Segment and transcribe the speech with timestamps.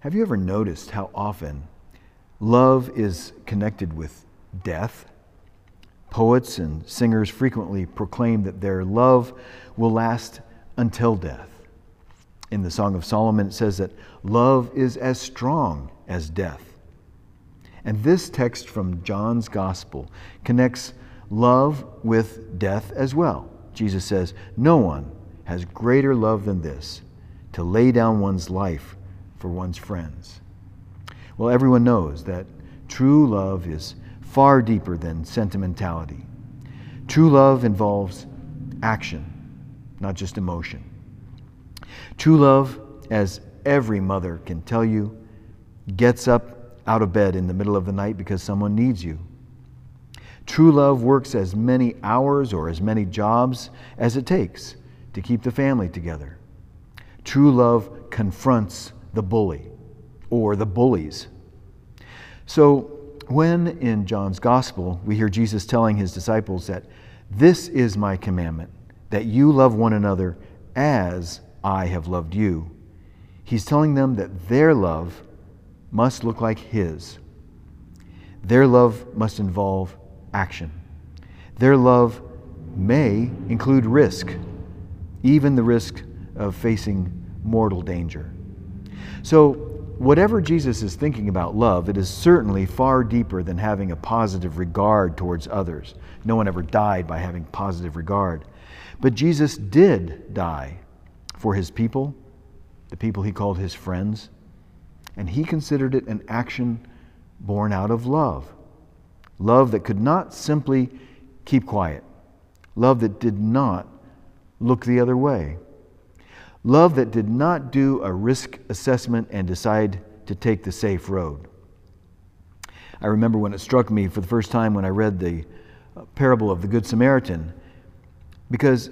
[0.00, 1.66] Have you ever noticed how often
[2.38, 4.24] love is connected with
[4.62, 5.06] death?
[6.08, 9.32] Poets and singers frequently proclaim that their love
[9.76, 10.40] will last
[10.76, 11.48] until death.
[12.52, 13.90] In the Song of Solomon, it says that
[14.22, 16.62] love is as strong as death.
[17.84, 20.08] And this text from John's Gospel
[20.44, 20.94] connects
[21.28, 23.50] love with death as well.
[23.74, 25.10] Jesus says, No one
[25.42, 27.02] has greater love than this,
[27.54, 28.94] to lay down one's life
[29.38, 30.40] for one's friends.
[31.36, 32.46] Well, everyone knows that
[32.88, 36.26] true love is far deeper than sentimentality.
[37.06, 38.26] True love involves
[38.82, 39.24] action,
[40.00, 40.84] not just emotion.
[42.16, 42.78] True love,
[43.10, 45.16] as every mother can tell you,
[45.96, 49.18] gets up out of bed in the middle of the night because someone needs you.
[50.46, 54.76] True love works as many hours or as many jobs as it takes
[55.12, 56.38] to keep the family together.
[57.24, 59.66] True love confronts the bully
[60.30, 61.28] or the bullies.
[62.46, 62.94] So,
[63.28, 66.84] when in John's Gospel we hear Jesus telling his disciples that
[67.30, 68.70] this is my commandment,
[69.10, 70.38] that you love one another
[70.74, 72.70] as I have loved you,
[73.44, 75.22] he's telling them that their love
[75.90, 77.18] must look like his.
[78.42, 79.94] Their love must involve
[80.32, 80.70] action.
[81.58, 82.22] Their love
[82.76, 84.34] may include risk,
[85.22, 86.02] even the risk
[86.36, 87.12] of facing
[87.42, 88.30] mortal danger.
[89.22, 89.52] So,
[89.98, 94.58] whatever Jesus is thinking about love, it is certainly far deeper than having a positive
[94.58, 95.94] regard towards others.
[96.24, 98.44] No one ever died by having positive regard.
[99.00, 100.78] But Jesus did die
[101.36, 102.14] for his people,
[102.90, 104.30] the people he called his friends,
[105.16, 106.86] and he considered it an action
[107.40, 108.52] born out of love.
[109.38, 110.90] Love that could not simply
[111.44, 112.02] keep quiet,
[112.76, 113.86] love that did not
[114.60, 115.56] look the other way.
[116.64, 121.48] Love that did not do a risk assessment and decide to take the safe road.
[123.00, 125.44] I remember when it struck me for the first time when I read the
[125.96, 127.52] uh, parable of the Good Samaritan,
[128.50, 128.90] because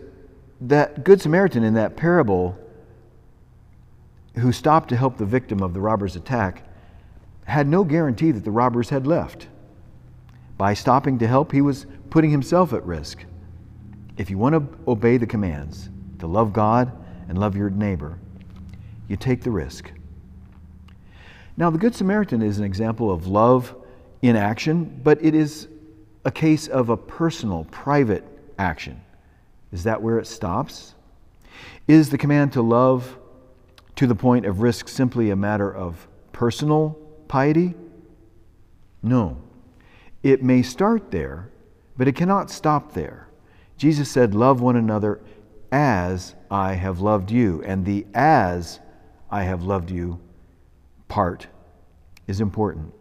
[0.61, 2.57] that Good Samaritan in that parable,
[4.37, 6.63] who stopped to help the victim of the robber's attack,
[7.45, 9.49] had no guarantee that the robbers had left.
[10.57, 13.25] By stopping to help, he was putting himself at risk.
[14.17, 15.91] If you want to obey the commands,
[16.21, 16.93] to love God
[17.29, 18.19] and love your neighbor,
[19.09, 19.91] you take the risk.
[21.57, 23.75] Now, the Good Samaritan is an example of love
[24.23, 25.69] in action, but it is
[26.25, 28.25] a case of a personal, private
[28.59, 29.01] action.
[29.73, 30.95] Is that where it stops?
[31.89, 33.19] Is the command to love
[33.97, 36.99] to the point of risk simply a matter of personal
[37.29, 37.75] piety?
[39.03, 39.39] No.
[40.23, 41.51] It may start there,
[41.97, 43.29] but it cannot stop there.
[43.79, 45.21] Jesus said, Love one another
[45.73, 47.63] as I have loved you.
[47.65, 48.81] And the as
[49.31, 50.21] I have loved you
[51.09, 51.47] part
[52.27, 52.93] is important.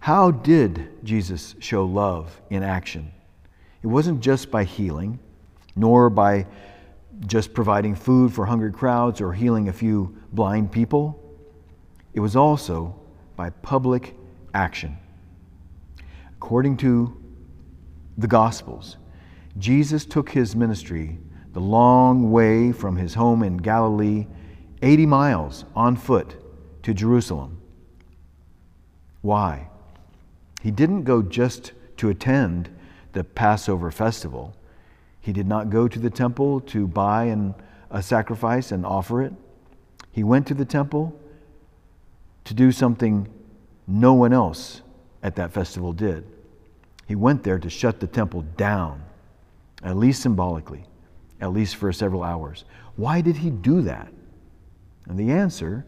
[0.00, 3.12] How did Jesus show love in action?
[3.82, 5.18] It wasn't just by healing,
[5.76, 6.46] nor by
[7.26, 11.18] just providing food for hungry crowds or healing a few blind people.
[12.14, 12.98] It was also
[13.36, 14.16] by public
[14.54, 14.96] action.
[16.36, 17.16] According to
[18.18, 18.96] the Gospels,
[19.58, 21.18] Jesus took his ministry
[21.52, 24.26] the long way from his home in Galilee,
[24.80, 26.36] 80 miles on foot
[26.82, 27.60] to Jerusalem.
[29.20, 29.68] Why?
[30.62, 32.70] He didn't go just to attend
[33.12, 34.56] the Passover festival.
[35.20, 37.54] He did not go to the temple to buy an,
[37.90, 39.34] a sacrifice and offer it.
[40.10, 41.18] He went to the temple
[42.44, 43.28] to do something
[43.86, 44.82] no one else
[45.22, 46.26] at that festival did.
[47.06, 49.04] He went there to shut the temple down,
[49.82, 50.86] at least symbolically
[51.42, 52.64] at least for several hours.
[52.96, 54.10] Why did he do that?
[55.06, 55.84] And the answer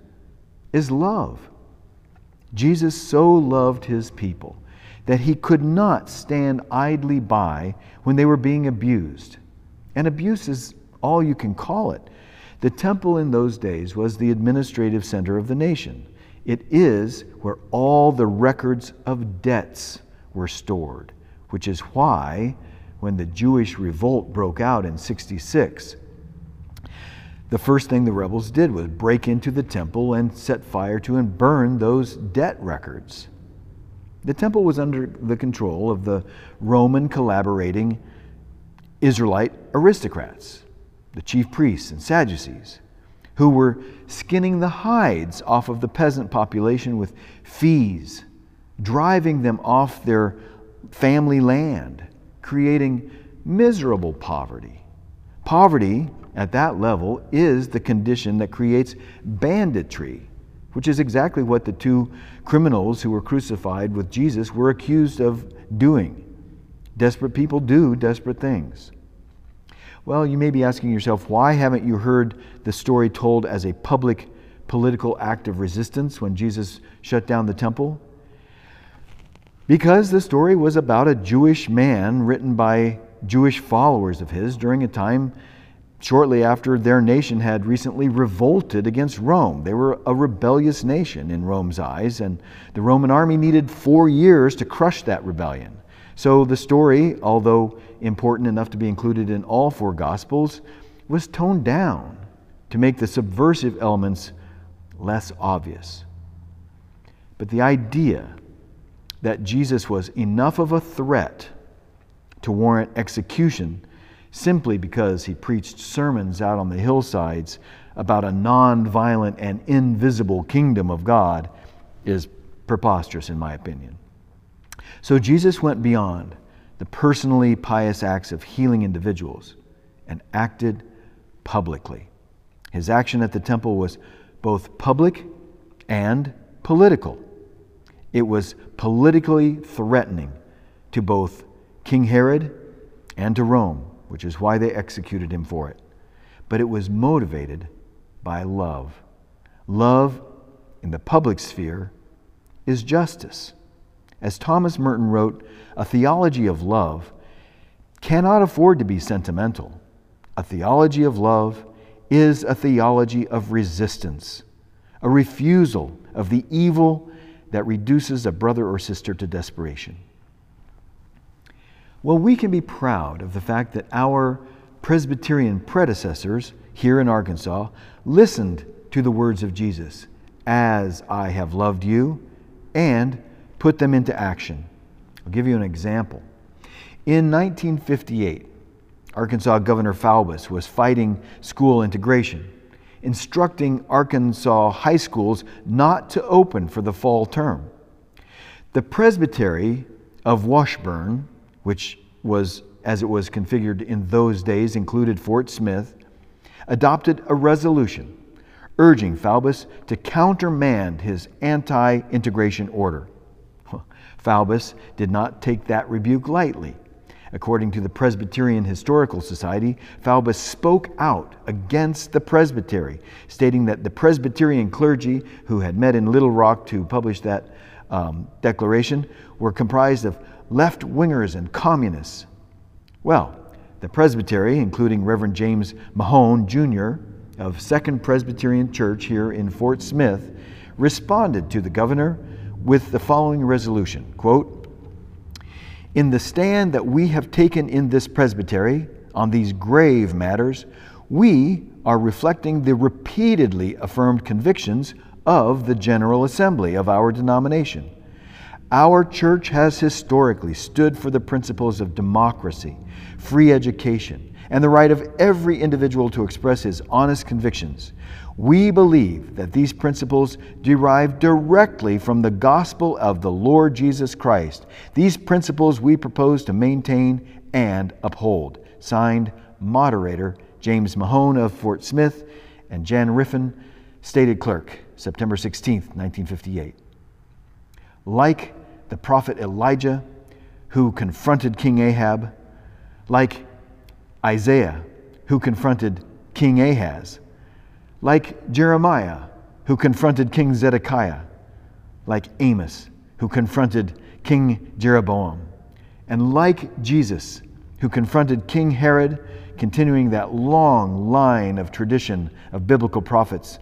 [0.73, 1.49] is love.
[2.53, 4.57] Jesus so loved his people
[5.07, 9.37] that he could not stand idly by when they were being abused.
[9.95, 12.03] And abuse is all you can call it.
[12.61, 16.07] The temple in those days was the administrative center of the nation.
[16.47, 20.01] It is where all the records of debts
[20.33, 21.13] were stored,
[21.51, 22.57] which is why
[23.05, 25.97] when the Jewish revolt broke out in 66,
[27.51, 31.19] the first thing the rebels did was break into the temple and set fire to
[31.19, 33.29] and burn those debt records.
[34.25, 36.25] The temple was under the control of the
[36.61, 38.03] Roman collaborating
[39.03, 40.63] Israelite aristocrats,
[41.13, 42.81] the chief priests and Sadducees,
[43.35, 47.13] who were skinning the hides off of the peasant population with
[47.43, 48.25] fees,
[48.81, 50.37] driving them off their
[50.91, 52.09] family land
[52.45, 53.11] creating
[53.47, 54.79] miserable poverty.
[55.47, 58.95] Poverty at that level is the condition that creates
[59.25, 60.29] banditry,
[60.75, 62.13] which is exactly what the two
[62.45, 66.21] criminals who were crucified with Jesus were accused of doing.
[66.99, 68.93] Desperate people do desperate things.
[70.05, 73.73] Well, you may be asking yourself, why haven't you heard the story told as a
[73.73, 74.29] public
[74.69, 77.99] political act of resistance when Jesus shut down the temple?
[79.67, 84.83] Because the story was about a Jewish man written by Jewish followers of his during
[84.83, 85.33] a time
[86.01, 89.65] shortly after their nation had recently revolted against Rome.
[89.65, 92.43] They were a rebellious nation in Rome's eyes, and
[92.75, 95.79] the Roman army needed four years to crush that rebellion.
[96.15, 100.61] So the story, although important enough to be included in all four Gospels,
[101.09, 102.19] was toned down
[102.69, 104.33] to make the subversive elements
[104.99, 106.05] less obvious.
[107.39, 108.29] But the idea
[109.25, 111.49] that Jesus was enough of a threat
[112.43, 113.83] to warrant execution
[114.33, 117.59] simply because he preached sermons out on the hillsides
[117.97, 121.49] about a non-violent and invisible kingdom of God
[122.05, 122.29] is
[122.67, 123.97] preposterous, in my opinion.
[125.01, 126.37] So Jesus went beyond
[126.77, 129.57] the personally pious acts of healing individuals
[130.07, 130.83] and acted
[131.45, 132.11] publicly.
[132.73, 133.97] His action at the temple was
[134.43, 135.25] both public
[135.89, 137.19] and political.
[138.15, 140.33] It was politically threatening
[140.93, 141.45] to both
[141.83, 142.55] King Herod
[143.17, 145.81] and to Rome, which is why they executed him for it.
[146.49, 147.67] But it was motivated
[148.23, 149.03] by love.
[149.67, 150.23] Love
[150.81, 151.91] in the public sphere
[152.67, 153.53] is justice.
[154.23, 155.45] As Thomas Merton wrote,
[155.77, 157.13] a theology of love
[158.01, 159.81] cannot afford to be sentimental.
[160.37, 161.67] A theology of love
[162.11, 164.45] is a theology of resistance,
[165.03, 167.11] a refusal of the evil
[167.55, 169.97] that reduces a brother or sister to desperation.
[172.03, 174.41] Well, we can be proud of the fact that our
[174.83, 177.69] Presbyterian predecessors here in Arkansas
[178.05, 180.09] listened to the words of Jesus,
[180.49, 182.29] as I have loved you,
[182.75, 183.23] and
[183.61, 184.65] put them into action.
[185.25, 186.25] I'll give you an example.
[187.07, 188.49] In 1958,
[189.15, 192.51] Arkansas Governor Faubus was fighting school integration,
[193.05, 197.71] instructing Arkansas high schools not to open for the fall term.
[198.73, 199.85] The Presbytery
[200.25, 201.29] of Washburn
[201.65, 205.95] which was, as it was configured in those days, included Fort Smith,
[206.69, 208.17] adopted a resolution
[208.79, 213.09] urging Faubus to countermand his anti integration order.
[214.19, 216.75] Faubus did not take that rebuke lightly.
[217.35, 223.91] According to the Presbyterian Historical Society, Faubus spoke out against the presbytery, stating that the
[223.91, 227.57] Presbyterian clergy who had met in Little Rock to publish that
[227.91, 229.05] um, declaration
[229.41, 230.17] were comprised of
[230.49, 232.27] left wingers and communists.
[233.03, 233.37] Well,
[233.81, 237.01] the presbytery, including Reverend James Mahone Jr.
[237.39, 240.39] of Second Presbyterian Church here in Fort Smith,
[240.79, 242.17] responded to the governor
[242.63, 244.64] with the following resolution quote,
[245.95, 250.67] In the stand that we have taken in this presbytery on these grave matters,
[251.09, 254.95] we are reflecting the repeatedly affirmed convictions
[255.25, 257.89] of the General Assembly of our denomination.
[258.73, 262.77] Our church has historically stood for the principles of democracy,
[263.19, 267.93] free education, and the right of every individual to express his honest convictions.
[268.37, 274.67] We believe that these principles derive directly from the gospel of the Lord Jesus Christ.
[274.95, 278.59] These principles we propose to maintain and uphold.
[278.81, 282.25] Signed, Moderator James Mahone of Fort Smith
[282.71, 283.53] and Jan Riffin,
[284.01, 286.75] Stated Clerk, September 16, 1958.
[288.07, 288.55] Like
[288.89, 290.03] the prophet Elijah
[290.69, 292.35] who confronted King Ahab,
[293.09, 293.44] like
[294.25, 294.83] Isaiah
[295.27, 297.21] who confronted King Ahaz,
[298.01, 299.25] like Jeremiah
[299.65, 301.21] who confronted King Zedekiah,
[302.07, 305.47] like Amos who confronted King Jeroboam,
[306.09, 307.43] and like Jesus
[307.81, 309.19] who confronted King Herod,
[309.59, 313.59] continuing that long line of tradition of biblical prophets.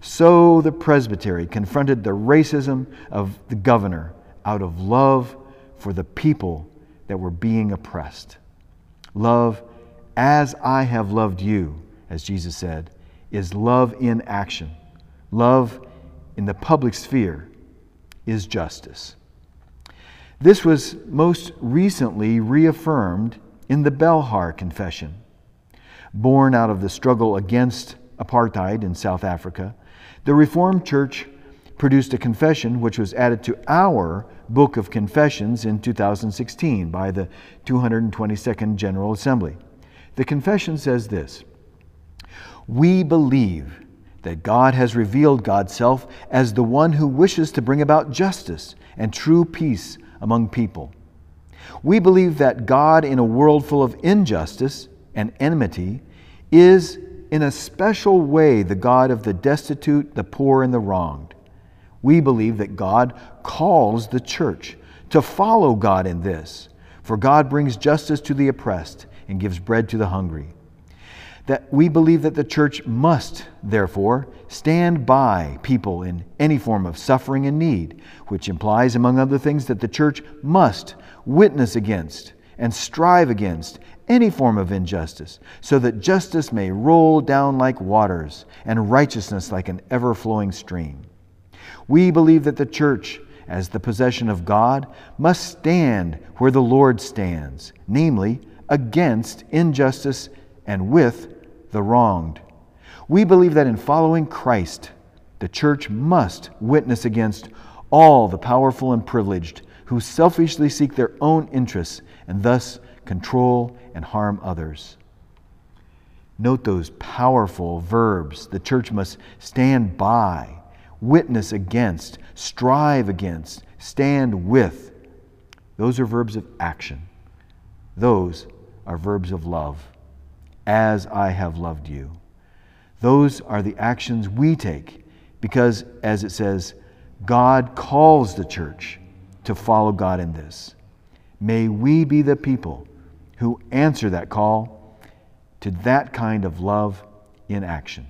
[0.00, 5.36] So the presbytery confronted the racism of the governor out of love
[5.78, 6.68] for the people
[7.06, 8.38] that were being oppressed.
[9.14, 9.62] Love,
[10.16, 12.90] as I have loved you, as Jesus said,
[13.30, 14.70] is love in action.
[15.30, 15.86] Love
[16.36, 17.48] in the public sphere
[18.24, 19.16] is justice.
[20.40, 25.14] This was most recently reaffirmed in the Belhar Confession.
[26.12, 29.74] Born out of the struggle against apartheid in South Africa,
[30.24, 31.26] the Reformed Church
[31.78, 37.28] produced a confession which was added to our Book of Confessions in 2016 by the
[37.66, 39.56] 222nd General Assembly.
[40.16, 41.44] The confession says this
[42.66, 43.84] We believe
[44.22, 48.74] that God has revealed God's self as the one who wishes to bring about justice
[48.96, 50.92] and true peace among people.
[51.82, 56.00] We believe that God, in a world full of injustice and enmity,
[56.50, 56.98] is
[57.30, 61.34] in a special way the God of the destitute, the poor, and the wronged.
[62.02, 64.76] We believe that God calls the church
[65.10, 66.68] to follow God in this,
[67.02, 70.48] for God brings justice to the oppressed and gives bread to the hungry.
[71.46, 76.98] That we believe that the church must, therefore, stand by people in any form of
[76.98, 82.72] suffering and need, which implies, among other things, that the church must witness against and
[82.72, 83.78] strive against
[84.08, 89.68] any form of injustice, so that justice may roll down like waters and righteousness like
[89.68, 91.02] an ever flowing stream.
[91.88, 94.86] We believe that the church, as the possession of God,
[95.18, 100.28] must stand where the Lord stands, namely, against injustice
[100.66, 102.40] and with the wronged.
[103.08, 104.90] We believe that in following Christ,
[105.38, 107.48] the church must witness against
[107.90, 114.04] all the powerful and privileged who selfishly seek their own interests and thus control and
[114.04, 114.96] harm others.
[116.38, 120.58] Note those powerful verbs the church must stand by,
[121.00, 124.92] witness against, strive against, stand with.
[125.76, 127.08] Those are verbs of action.
[127.96, 128.46] Those
[128.86, 129.82] are verbs of love.
[130.66, 132.10] As I have loved you.
[133.00, 135.04] Those are the actions we take
[135.40, 136.74] because, as it says,
[137.24, 138.98] God calls the church
[139.44, 140.74] to follow God in this.
[141.40, 142.86] May we be the people
[143.36, 144.98] who answer that call
[145.60, 147.02] to that kind of love
[147.48, 148.06] in action.